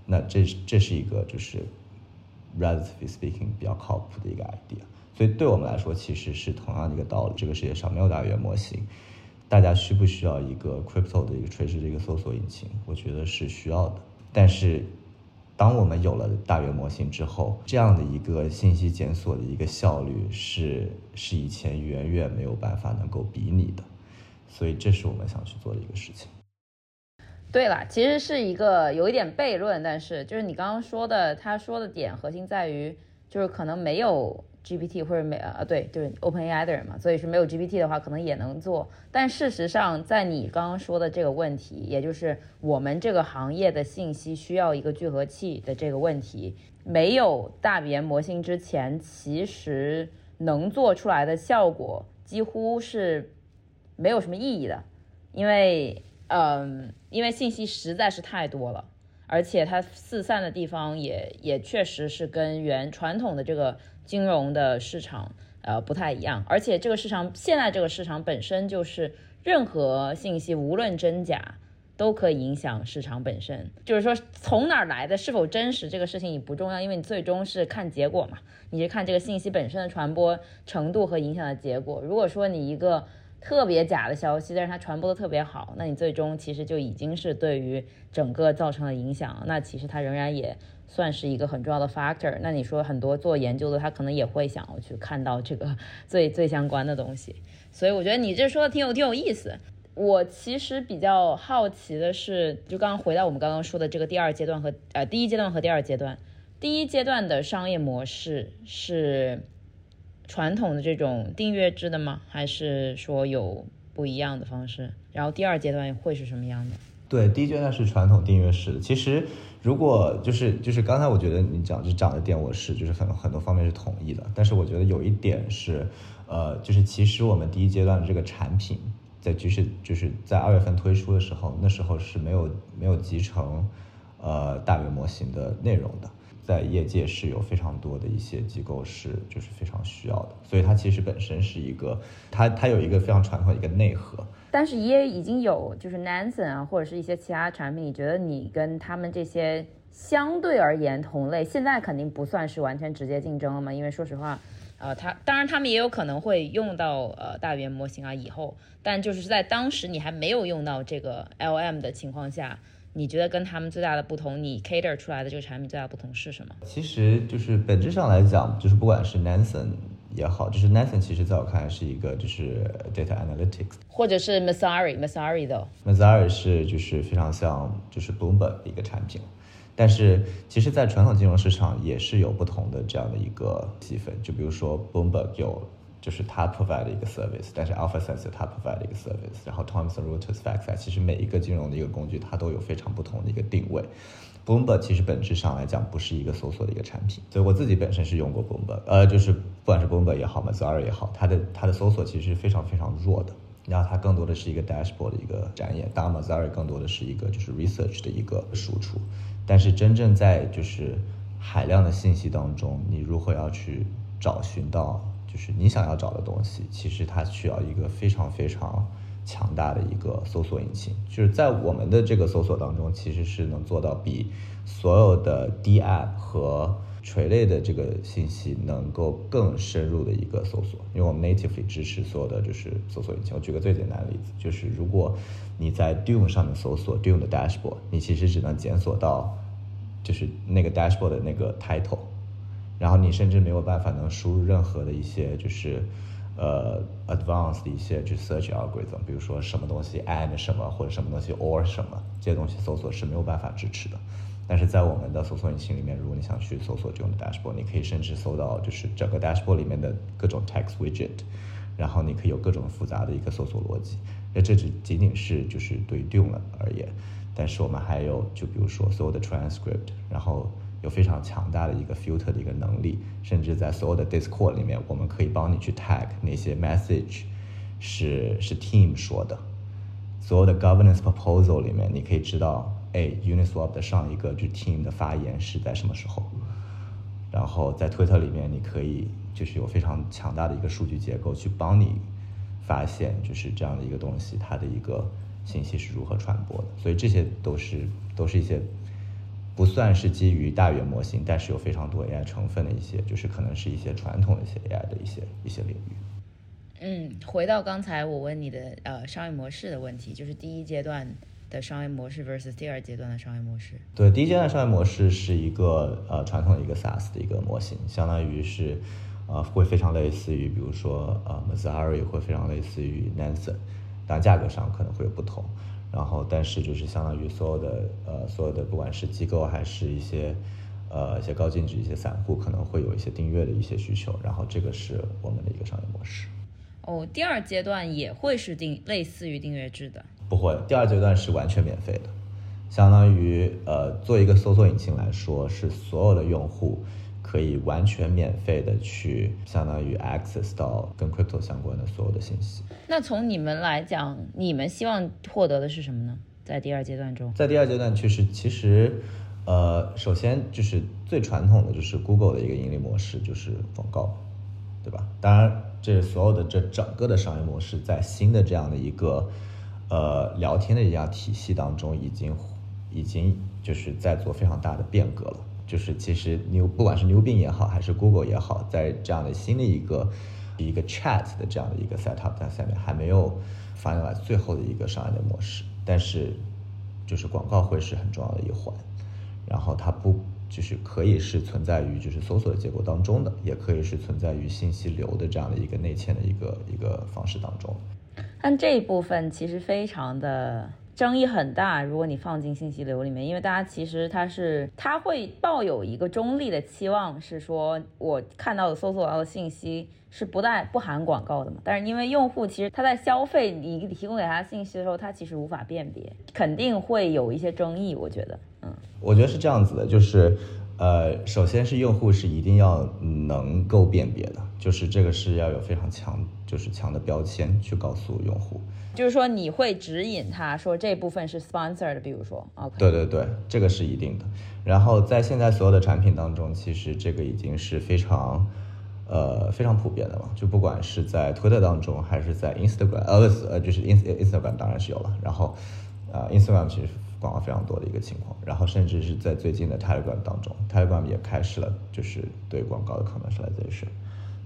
[0.05, 1.65] 那这这是一个就是
[2.59, 4.83] relatively speaking 比较靠谱的一个 idea。
[5.15, 7.33] 所以对我们来说，其实是同样的一个道理。
[7.35, 8.79] 这个世界上没有大语言模型，
[9.49, 12.69] 大家需不需要一个 crypto 的一个垂直的一个搜索引擎？
[12.85, 13.95] 我觉得是需要的。
[14.31, 14.85] 但是。
[15.57, 23.81] 当我们有了大语言模型之后，这样的一个信息检索的一个效率是是以前远远没有办法能够比拟的，
[24.49, 26.27] 所以这是我们想去做的一个事情。
[27.53, 32.97] 对了，其实是一个有一点悖论，但是就是你刚刚说的，他说的点核心在于，
[33.29, 38.89] 就是可能没有 GPT 或者没啊对，就是 OpenAI 的人嘛，所以是没有 GPT 的话，可能也能做。
[39.11, 53.31] 但事实上，在你刚刚说的这个问题，也就是我们这个行业的信息需要一个聚合器的这个问题，没有大语言模型之前，其实能做出来的效果几乎是
[53.95, 54.83] 没有什么意义的，
[55.31, 58.85] 因为嗯，因为信息实在是太多了。
[59.27, 69.13] 而且它四散的地方也也确实是跟原传统的这个金融的市场呃不太一样，而且这个市场现在这个市场本身就是
[69.43, 71.55] 任何信息无论真假
[71.97, 78.39] 都可以影响市场本身，就是说从哪儿来的是否真实这个事情也不重要，因为你最终是看结果嘛，
[78.69, 82.01] 你是看这个信息本身的传播程度和影响的结果。
[82.01, 83.05] 如果说你一个
[83.45, 89.43] 特别假的消息，但是它传播的特别好，那你最终其实就已经是对于整个造成了影响。
[89.45, 92.39] 那其实它仍然也算是一个很重要的 factor。
[92.41, 95.77] 那你说很多做研究的，他可能也会想要去看到这个
[96.07, 97.35] 最最相关的东西。
[97.71, 99.59] 所以我觉得你这说的挺有挺有意思。
[99.93, 106.17] 我其实比较好奇的是，就刚刚回到我们刚刚说的这个第二阶段和呃第一阶段和第二阶段，
[106.59, 109.43] 第一阶段的商业模式是。
[110.27, 112.21] 传统的这种订阅制的吗？
[112.27, 114.91] 还是说有不一样的方式？
[115.13, 116.75] 然后第二阶段会是什么样的？
[117.07, 118.79] 对，第一阶段是传统订阅式的。
[118.79, 119.25] 其实，
[119.61, 124.25] 如果就是就是刚才我觉得你讲就讲的点，我是就是很很多方面是同意的。
[124.33, 125.87] 但是我觉得有一点是，
[126.27, 128.79] 呃，就是其实我们第一阶段的这个产品，
[129.21, 133.69] 在就是就是在二月份推出的时候，那时候是没有没有集成
[134.19, 136.09] 呃大语模型的内容的。
[136.45, 144.25] 在业界是有非常多的一些机构是就是非常需要的，所以它其实本身是一个，它它有一个非常传统的一个内核。
[144.51, 153.73] 但是也已经有就是 Nansen 啊，或者是一些其他产品，你觉得你跟他们这些相对而言同类，现在肯定不算是完全直接竞争了嘛？
[153.73, 154.39] 因为说实话，
[154.77, 162.59] 呃，他当然他们也有可能会用到呃大语言模型啊以后，但就是在当时你还没有用到这个 LM 的情况下。
[162.97, 166.55] 你觉得跟他们最大的不同，你 cater 出来的这个产品最大的不同是什么？
[166.63, 169.67] 其实就是本质上来讲，就是不管是 Nansen
[170.15, 179.19] 也好，就是 Nansen 其实在我看来是一个就是 data analytics，或者是 Masari，Masari 的 Masari 是就是非常像就是 Bloomberg 的一个产品，
[179.75, 185.61] 但是其实，在传统金融市场也是有不同的这样的一个细分，就比如说 Bloomberg 有。
[186.05, 193.83] 就是它 provide 的一个 service，但是 AlphaSense 它 provide 的一个 service，然后 Thomson Reuters Facts 其实每一个金融的一个工具，它都有非常不同的一个定位。
[194.45, 203.33] Bloomberg 其实本质上来讲不是一个搜索的一个产品，所以我自己本身是用过 Bloomberg，呃，就是不管是 Bloomberg 也好 m a z a r 也好，它的它的搜索其实是非常非常弱的，
[203.67, 208.99] 然后它更多的是一个 dashboard 的一个展演，当然 m a z a r 更多的是一个就是 research 的一个输出，
[209.47, 210.95] 但是真正在就是
[211.39, 213.87] 海量的信息当中，你如何要去
[214.19, 215.03] 找寻到？
[215.35, 218.87] 就是你想要找的东西，其实它需要一个非常非常
[219.25, 220.95] 强大的一个搜索引擎。
[221.09, 224.31] 就是在我们的这个搜索当中，其实是能做到比
[224.65, 230.79] 所有的 D App 和垂类的这个信息能够更深入的一个搜索。
[230.93, 233.35] 因为我们 natively 支持所有的就是搜索引擎。
[233.35, 235.17] 我举个最简单的例子，就是如果
[235.57, 239.37] 你在 Dune 上面搜索 Dune 的 dashboard，你其实只能检索到
[240.01, 241.99] 就是那个 dashboard 的那个 title。
[242.77, 245.81] 然后你甚至没有办法能输入任何的一些就是，
[246.35, 253.97] 呃，advanced 的一些就 search algorithm，比如说什么东西 and 什么或者什么东西 or 什么这些东西搜索是没有办法支持的。
[254.47, 261.23] 但是在我们的搜索引擎里面，如果你想去搜索这种 dashboard，你可以甚至搜到就是整个 dashboard 里面的各种 text widget，
[261.77, 263.97] 然后你可以有各种复杂的一个搜索逻辑。
[264.33, 266.87] 那这只仅仅是就是对 Dune 而言，
[267.33, 270.51] 但是我们还有就比如说所有的 transcript，然后。
[270.81, 277.23] 有非常强大的一个 filter 的一个能力，甚至在所有的 Discord 里面，我们可以帮你去 tag 那些 message
[277.79, 279.37] 是是 team 说的。
[280.21, 286.23] 所有的 governance proposal 里面，你可以知道，哎，Uniswap 的上一个就 team 的发言是在什么时候。
[287.31, 291.95] 然后在 Twitter 里面，你可以就是有非常强大的一个数据结构去帮你
[292.61, 295.05] 发现，就是这样的一个东西，它的一个
[295.45, 296.65] 信息是如何传播的。
[296.77, 298.61] 所以这些都是都是一些。
[299.55, 305.95] 不算是基于大语言模型，但是有非常多 AI 成分的一些，就是可能是一些传统的一些 AI 的一些一些领域。
[306.81, 311.07] 嗯，回到刚才我问你的呃商业模式的问题，就是第一阶段
[311.49, 313.79] 的商业模式 versus 第二阶段的商业模式。
[313.95, 318.77] 对，第一阶段商业模式是一个呃传统的一个 SaaS 的一个模型，相当于是
[319.25, 323.55] 呃会非常类似于，比如说呃 Mazari 会非常类似于 Nansen，
[324.05, 325.45] 但价格上可能会有不同。
[325.95, 330.35] 然后，但是就是相当于所有的呃，所有的不管是机构还是一些
[330.89, 336.27] 呃一些高净值、一些散户可能会有一些订阅的一些需求，然后这个是我们的一个商业模式。
[336.81, 340.03] 哦，第二阶段也会是订类似于订阅制的？
[340.27, 342.09] 不会，第二阶段是完全免费的，
[342.69, 346.83] 相当于呃做一个搜索引擎来说，是所有的用户。
[347.35, 352.63] 可以完全免费的去，相当于 access 到跟 crypto 相关的所有的信息。
[352.87, 356.17] 那从你们来讲，你们希望获得的是什么呢？
[356.45, 359.01] 在第二阶段中，在第二阶段确实，其实，
[359.43, 364.15] 呃，首先就是最传统的就是 Google 的一个盈利模式就是广告，
[364.81, 365.05] 对吧？
[365.19, 369.29] 当然，这所有的这整个的商业模式在新的这样的一个
[369.89, 372.33] 呃聊天的一样体系当中，已经
[372.93, 375.37] 已经就是在做非常大的变革了。
[375.67, 380.07] 就是其实牛不管是 New 病也好，还是 Google 也好，在这样的新的一个
[380.57, 383.39] 一个 Chat 的这样的一个 setup 在下面还没有
[383.73, 386.33] 发展来最后的一个商业的模式，但是
[387.07, 388.73] 就是广告会是很重要的一环，
[389.47, 397.75] 然后它不就是可以是存在于就是搜索的结果当中的，也可以是存在于信息流的这样的一个内嵌的一个一个方式当中。
[398.41, 400.69] 但这一部分其实非常的。
[400.95, 411.57] 争议很大，如果你放进信息流里面，因为大家其实他是他会抱有一个中立的期望，是说我看到的搜索到的信息是不带不含广告的嘛？
[411.65, 417.93] 但是因为用户其实他在消费你提供给他信息的时候，他其实无法辨别，肯定会有一些争议。
[417.93, 420.37] 我觉得，嗯，我觉得是这样子的，就是
[420.77, 428.61] 呃，首先是用户是一定要能够辨别的，就是这个是要有非常强，就是强的标签去告诉用户。
[428.93, 434.25] 就是说你会指引他说这部分是 sponsored，比如说，OK，对对对，这个是一定的。
[434.63, 438.47] 然后在现在所有的产品当中，其实这个已经是非常，
[439.07, 440.31] 呃，非常普遍的了。
[440.33, 445.13] 就不管是在 Twitter 当中，还是在 Instagram，呃不，呃，就是 Ins Instagram 当然是有了。
[445.21, 445.53] 然后，
[446.13, 446.87] 呃，Instagram 其实
[447.19, 448.33] 广告非常多的一个情况。
[448.45, 453.87] 然后甚至是在最近的 Telegram 当中，Telegram 也开始了就是对广告的 commercialization。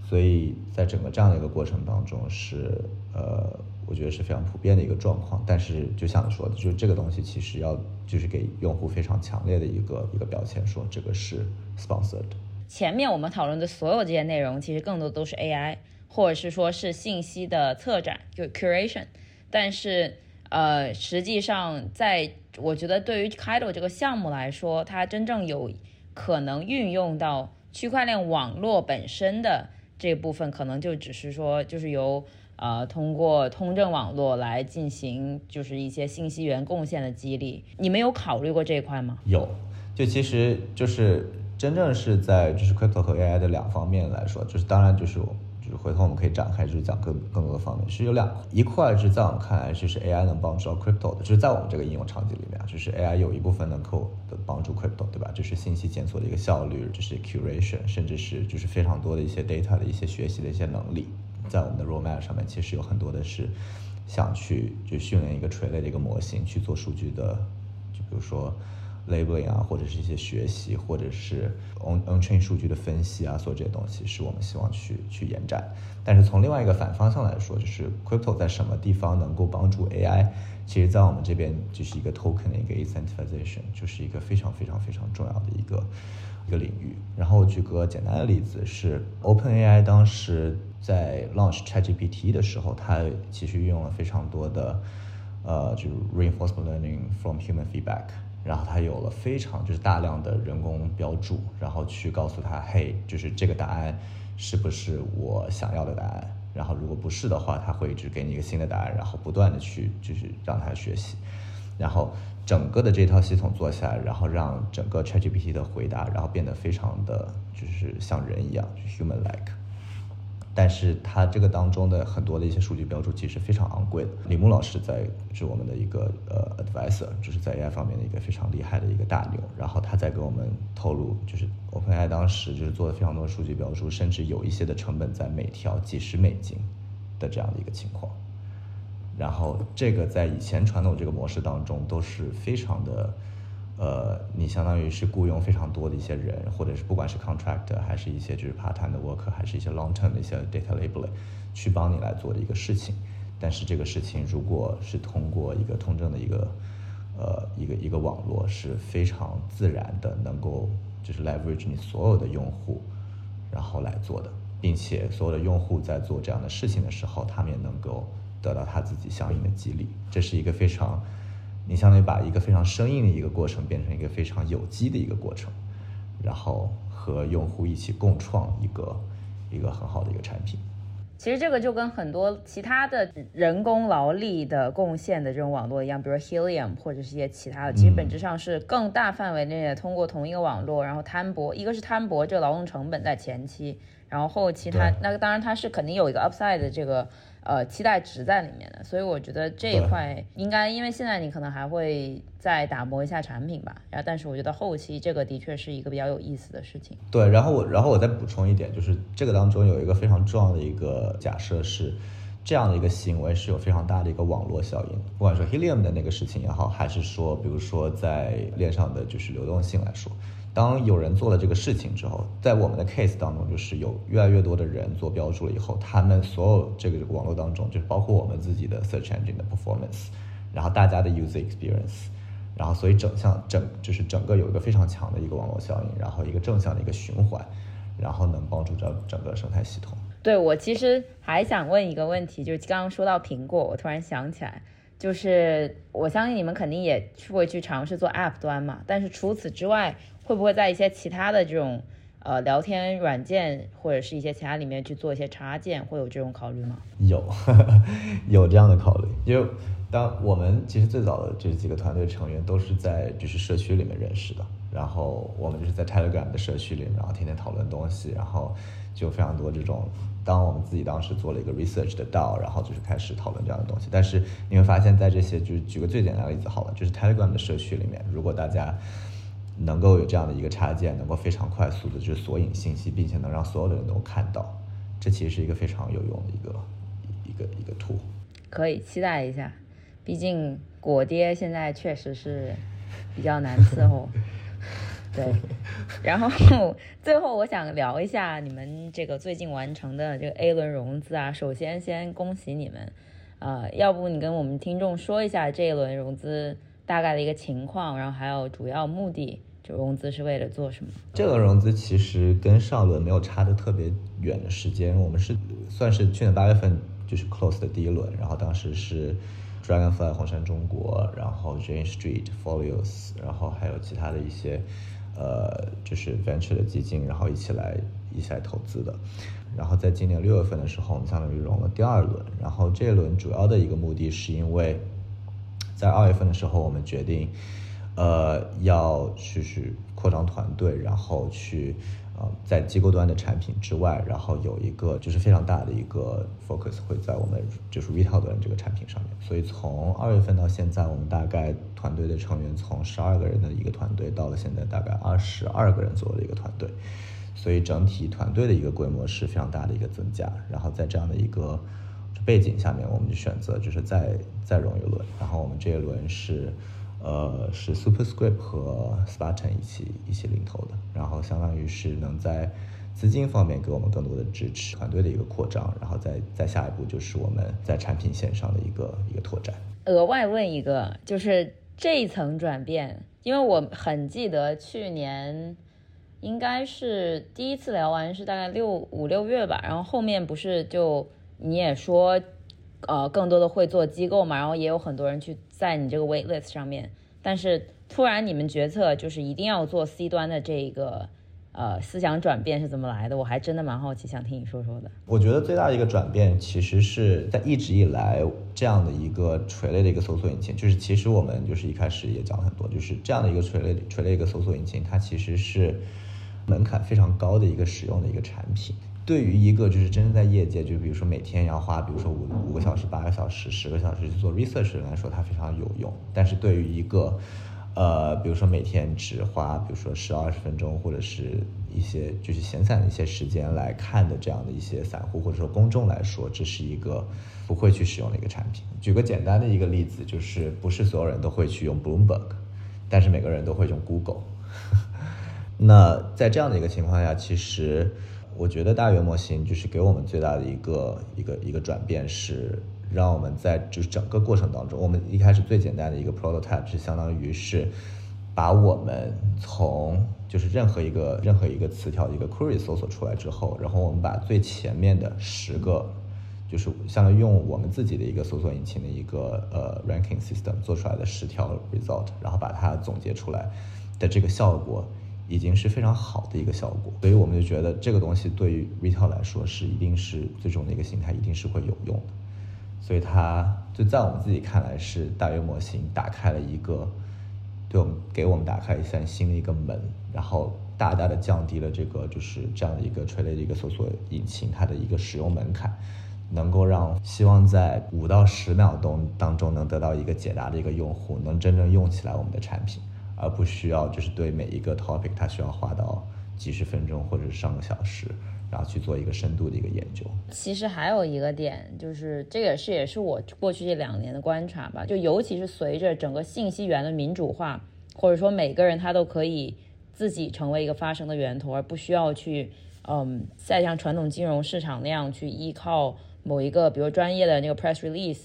[0.09, 2.81] 所以在整个这样的一个过程当中，是
[3.13, 3.59] 呃。
[3.87, 11.43] 我觉得是非常普遍的一个状况，但是就像说的，就是这个东西其实要就是给用户非常强烈的一个一个标签，说这个是
[11.75, 12.21] sponsored。
[12.67, 19.07] 前面我们讨论的所有这些内容，其实更多都是 AI，或者是说是信息的策展，就 curation。
[19.49, 20.17] 但是
[20.49, 25.71] 呃，实际上在我觉得对于 k i d o 这个项目来说，它真正有
[26.13, 29.69] 可能运用到区块链网络本身的
[29.99, 32.23] 这部分，可能就只是说就是由。
[32.62, 39.17] 呃，通过通证网络来进行就是一些信息源贡献的激励，你们有考虑过这一块吗？
[39.23, 39.47] 有，
[39.95, 45.21] 就其实就是真正是在就是 crypto 和 AI 的两方面来说，就是当然就是
[45.69, 55.29] 就回头我们可以展开就是讲更更多的方面，是有两一块是在我们看来就是 AI 能帮助到 crypto 的，就是在我们这个应用场景里面，就是 AI 有一部分能够的帮助 crypto，对吧？
[55.34, 61.08] 就是信息检索的一个效率，就是 curation，甚至是就是非常多的一些 data 的一些学习的一些能力。
[61.47, 63.49] 在我们的 roadmap 上面，其实有很多的是
[64.08, 67.34] 想去就训练一个垂类的一个模型去做数据的，
[67.91, 68.53] 就比如说
[69.09, 75.67] labeling 啊，或者是一些学习，或者是 on on chain 数据的分析啊，所有这些东西是我们希望去去延展。
[76.03, 80.27] 但是从另外一个反方向来说，就是 crypto 在什么地方能够帮助 AI？
[80.65, 85.83] 其实，在我们这边就是一个 token 的一个 incentivization，就是一个非常非常非常重要的一个
[86.47, 86.95] 一个领域。
[87.17, 90.57] 然后举个简单的例子，是 OpenAI 当时。
[90.81, 94.81] 在 launch ChatGPT 的时候，它其实运用了非常多的，
[95.43, 98.05] 呃，就是 reinforcement learning from human feedback，
[98.49, 103.95] 然后它有了非常就是大量的人工标注，然后去告诉他，嘿，就是这个答案
[104.38, 106.35] 是不是我想要的答案？
[106.51, 111.15] 然后如果不是的话，它会一直给你一个新的答案，然后不断的去就是让它学习，
[111.77, 112.12] 然后
[112.43, 119.58] 整个的这套系统做下来，然后让整个 ChatGPT 的回答，然后变得非常的就是像人一样，就 human like。
[120.55, 124.09] 但是它这个当中的很多的一些数据标注其实非常昂贵的。
[124.27, 129.39] 李牧老师在是我们的一个呃 advisor，就是在 AI 方面的一个非常厉害的一个大牛。
[129.57, 136.57] 然后他在给我们透露，就是 OpenAI 当时就是做了非常多数据标注，甚至有一些的成本在每条几十美金
[137.19, 138.12] 的这样的一个情况。
[139.17, 143.13] 然后这个在以前传统这个模式当中都是非常的。
[143.81, 151.08] 呃，你相当于是雇佣非常多的一些人，或者是不管是 contract 还是一些就是 part time 的 worker，还是一些 long term 的一些 data labeling，
[151.54, 152.93] 去帮你来做的一个事情。
[153.39, 156.45] 但是这个事情如果是通过一个通证的一个
[157.17, 160.67] 呃一个一个网络，是非常自然的，能够
[161.01, 162.81] 就是 leverage 你所有的用户，
[163.49, 164.29] 然后来做的，
[164.60, 168.06] 并且所有的用户在做这样的事情的时候，他们也能够
[168.41, 169.87] 得到他自己相应的激励。
[170.12, 171.01] 这是一个非常。
[171.67, 175.51] 你相当于把一个非常生硬的一个过程变成一个非常有机的一个过程，
[176.23, 178.99] 然后和用户一起共创一个
[179.51, 180.60] 一个很好的一个产品。
[181.17, 197.07] 其实这个就跟很多其他的人工劳力的贡献的这种网络一样，比如 Helium 或者是一些其他的，其实本质上是更大范围内的通过同一个网络，然后摊薄，一个是摊薄这个劳动成本在前期，然后后期它那个当然它是肯定有一个 upside 的这个。
[197.42, 206.98] 呃，期待值在里面的，所以我觉得这一块应该，因为现在你可能还会再打磨一下产品吧，然后，但是我觉得后期这个的确是一个比较有意思的事情。
[207.10, 211.94] 对，然后我，然后我再补充一点，就是这个当中有一个非常重要的一个假设是，
[212.44, 220.12] 这样的一个行为是有非常大的一个网络效应，不管说 Helium 的那个事情也好，还是说，比如说在链上的就是流动性来说。
[220.52, 230.08] 当有人做了这个事情之后，在我们的 case 当中，就是有越来越多的人做标注了以后，他们所有这个网络当中，就是包括我们自己的 search engine 的 performance，
[230.52, 232.08] 然后大家的 user experience，
[232.58, 237.45] 然后所以整项整就是整个有一个非常强的一个网络效应，然后一个正向的一个循环，
[237.97, 239.95] 然后能帮助着整个生态系统。
[240.23, 244.62] 对我其实还想问一个问题，就是刚刚说到苹果，我突然想起来，
[244.97, 249.95] 就是我相信你们肯定也去会去尝试做 app 端嘛，但是除此之外。
[250.30, 251.82] 会不会在一些其他的这种
[252.19, 256.77] 呃聊天软件或者是一些其他里面去做一些插件，会有这种考虑吗？
[257.00, 257.27] 有，
[258.30, 259.08] 有这样的考虑。
[259.25, 259.50] 因为
[259.90, 268.56] 当我们其实最早的这几个团队成员都是在就是社区里面认识的，然后我们就是在 Telegram 的社区里面，然后天天讨论东西，然后
[268.94, 269.90] 就非常多这种。
[270.23, 273.88] 当我们自己当时做了一个 research 的 DAO，然后就是开始讨论这样的东西。
[273.90, 278.77] 但是你会发现在这些就是举个最简单的例子好了，就是 Telegram 的社区里面，如果大家
[279.62, 284.57] 能够有这样的一个插件，能够非常快速的去索引信息，并且能让所有的人都看到，
[284.99, 286.55] 这其实是一个非常有用的一个
[287.25, 287.99] 一个一个图。
[288.49, 289.51] 可以期待一下，
[290.03, 292.53] 毕竟果爹现在确实是
[293.15, 294.10] 比较难伺候。
[295.12, 295.25] 对，
[296.03, 296.29] 然后
[297.01, 301.33] 最后我想聊一下你们这个最近完成的这个 A 轮融资啊。
[301.33, 302.91] 首先先恭喜你们，
[303.39, 309.41] 呃，要不你跟我们听众说一下这一轮融资大概的一个情况，然后还有主要目的。
[309.75, 310.91] 融资是为了做什么？
[311.13, 313.91] 这轮融资其实跟上轮没有差的特别
[314.21, 315.35] 远的时间，我们是
[315.69, 319.15] 算是去年八月份就是 close 的第一轮，然后当时是
[319.65, 324.61] Dragonfly 红杉中国，然后 Jane Street Folios，然后还有其他的一些
[325.15, 327.77] 呃就是 venture 的基金，然后一起来
[328.13, 328.93] 一起来投资的。
[329.55, 334.79] 然后在今年六月份的时候，我们相当于融了第二轮，然后这一轮主要的一个目的是因为
[335.75, 337.29] 在二月份的时候，我们决定。
[337.96, 341.75] 呃，要去去扩张团队，然后去
[342.17, 349.12] 呃，在机构端的产品之外，然后有一个就是非常大的一个 focus 会在我们就是 retail 端这个产品上面。
[349.21, 356.69] 所以从二月份到现在，我们大概团队的成员从十二个人的一个团队，到了现在大概二十二个人左右的一个团队。
[357.35, 360.29] 所以整体团队的一个规模是非常大的一个增加。
[360.50, 361.58] 然后在这样的一个
[362.25, 365.06] 背景下面，我们就选择就是再再融一轮。
[365.19, 366.54] 然后我们这一轮是。
[367.02, 372.52] 呃，是 Superscript 和 Spartan 一起一起领投的，然后相当于是能在
[372.93, 379.56] 资金方面给我们更多的支持，团队的一个扩张，然后再再下一步就是我们在产品线上的一个一个拓展。
[379.85, 385.56] 额外问一个，就是这一层转变，因为我很记得去年
[386.19, 392.21] 应该是第一次聊完是大概六五六月吧，然后后面不是就你也说。
[392.88, 396.90] 呃，更多的会做机构嘛，然后也有很多人去在你这个 wait list 上面，
[397.21, 401.10] 但是突然你们决策就是一定要做 C 端的这一个
[401.52, 403.17] 呃思想转变是怎么来的？
[403.17, 404.90] 我还真的蛮好奇，想听你说说的。
[405.06, 408.23] 我觉得最大的一个转变其实是在一直以来
[408.56, 415.77] 这样的一个垂类的一个搜索引擎，就是其实我们就是一开始也讲了很多，就是这样的一个垂类垂类一个搜索引擎，它其实是
[416.46, 418.73] 门槛非常高的一个使用的一个产品。
[419.10, 425.91] 对于一个就是真正在业界，就比如说每天要花，比如说五五个小时、八个小时、十个小时去做 research 的人来说，它非常有用。
[426.13, 427.17] 但是对于一个，
[427.73, 431.39] 呃，比如说每天只花，比如说十二十分钟，或者是
[431.73, 437.03] 一些就是闲散的一些时间来看的这样的一些散户或者说公众来说，这是一个
[437.47, 438.63] 不会去使用的一个产品。
[438.79, 442.27] 举个简单的一个例子，就是不是所有人都会去用 Bloomberg，
[442.87, 444.21] 但是每个人都会用 Google。
[445.57, 447.91] 那在这样的一个情况下，其实。
[448.38, 452.62] 我觉得大语言模型就是给我们最大的一个一个一个转变，是
[452.92, 457.67] 让我们在就是整个过程当中，我们一开始最简单的一个 prototype 是相当于是
[458.34, 465.86] 把我们从就是任何一个任何一个词条一个 query 搜索出来之后，然后我们把最前面的十个
[466.50, 473.52] 就是相当于用我们自己的一个搜索引擎的一个呃 ranking system 做出来的十条 result，然后把它总结出来
[474.00, 474.86] 的这个效果。
[475.30, 476.92] 已经是非常好的一个效果。
[477.00, 482.13] 所以我们就觉得这个东西对于 retail 来说是一定是最终的一个形态，一定是会有用的。
[482.82, 486.86] 所以它就在我们自己看来是大约模型打开了一个，
[487.69, 489.80] 对我们给我们打开一扇新的一个门，
[490.12, 495.73] 然后大大的降低了这个就是这样的一个垂类的一个搜索引擎它的一个使用门槛。
[496.32, 502.80] 能够让希望在五到十秒钟当中能得到一个解答的一个用户，能真正用起来我们的产品，
[503.19, 506.07] 而不需要就是对每一个 topic 它需要花到
[506.37, 508.07] 几十分钟或者是上个小时，
[508.49, 510.05] 然后去做一个深度的一个研究。
[510.31, 517.61] 其实还有一个点，就是这个是也是我过去这两年的观察吧，就尤其是随着整个信息源的民主化，
[517.95, 519.55] 或者说每个人他都可以
[519.91, 522.51] 自己成为一个发声的源头，而不需要去
[522.87, 525.95] 嗯再像传统金融市场那样去依靠。
[526.21, 528.19] 某一个，比如专业的那个 press release，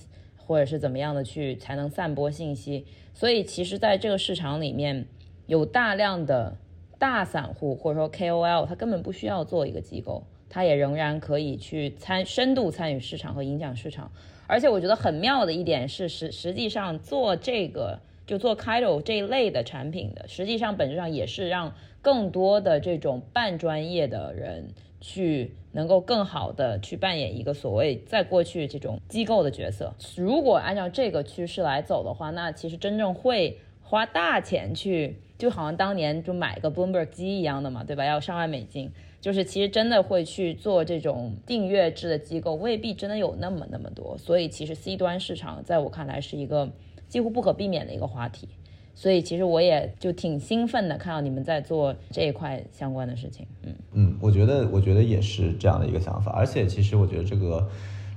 [0.46, 2.86] 或者是怎么样的去才能散播信息。
[3.12, 5.06] 所以其实，在这个市场里面，
[5.46, 6.56] 有大量的
[6.98, 14.10] 大散户或者说 KOL，他根本不需要做一个机构，他也仍然可以去参深度参与市场和影响市场。
[14.46, 24.68] 而且我觉得很妙的一点是，实实际上做这个就做 k i t o 这一类的产品的，实际上本质上也是让更多的这种半专业的人。
[25.04, 29.92] 去能够更好的去扮演一个所谓在过去这种机构的角色。
[30.16, 38.06] 如果按照这个趋势来走的话，那其实真正会花大钱去，就好像当年就买个 Bloomberg 机一样的嘛，对吧？
[38.06, 38.90] 要上万美金，
[39.20, 44.16] 就是其实真的会去做这种订阅制的机构，未必真的有那么那么多。
[44.16, 46.72] 所以其实 C 端市场在我看来是一个
[47.08, 48.48] 几乎不可避免的一个话题。
[48.94, 53.46] 所以其实我也就挺兴奋的，看到你们在做这一块相关的事情。
[53.62, 56.32] 嗯嗯，我觉得我觉得也是这样的一个想法。
[56.32, 57.68] 而且其实我觉得这个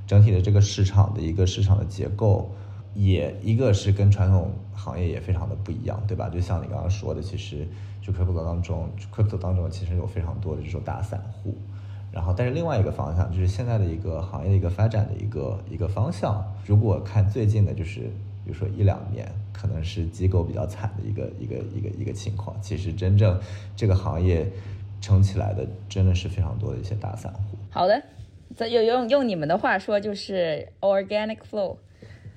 [0.05, 2.51] 整体的这个市场的一个市场的结构，
[2.93, 6.30] 也一个是跟传统行业也非常的不一样，对吧？
[6.30, 7.67] 就像你刚刚说的，其实
[8.01, 11.55] 就 crypto 当中，crypto 当中其实有非常多的这种大散户。
[12.09, 16.43] 然后，但是另外一个方向就是现在的一个行业的一个发展的一个一个方向。
[16.65, 18.09] 如果看最近的，就是
[18.48, 19.30] 比如说一两年。
[19.60, 22.56] 可能是机构比较惨的一个一个一个一个情况。
[22.62, 23.41] 其实真正
[23.76, 24.48] 这个行业
[25.02, 27.58] 撑起来的，真的是非常多的一些大散户。
[27.72, 28.00] 好的，
[28.56, 31.76] 再用用用你们的话说，就是 organic flow。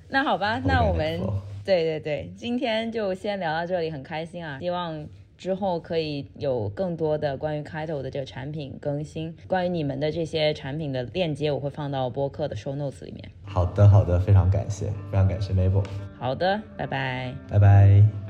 [0.09, 1.21] 那好吧，那我们
[1.63, 5.07] 对对对，今天就先聊到这里，很开心啊，希望。
[5.41, 13.25] 之后可以有更多的关于 t o 的这个产品更新，关于你们的这些产品的链接，我会放到播客的 show notes 里面。
[13.47, 15.83] 好的，好的，非常感谢，非常感谢 Mabel。
[16.19, 18.30] 好的，拜拜，拜拜。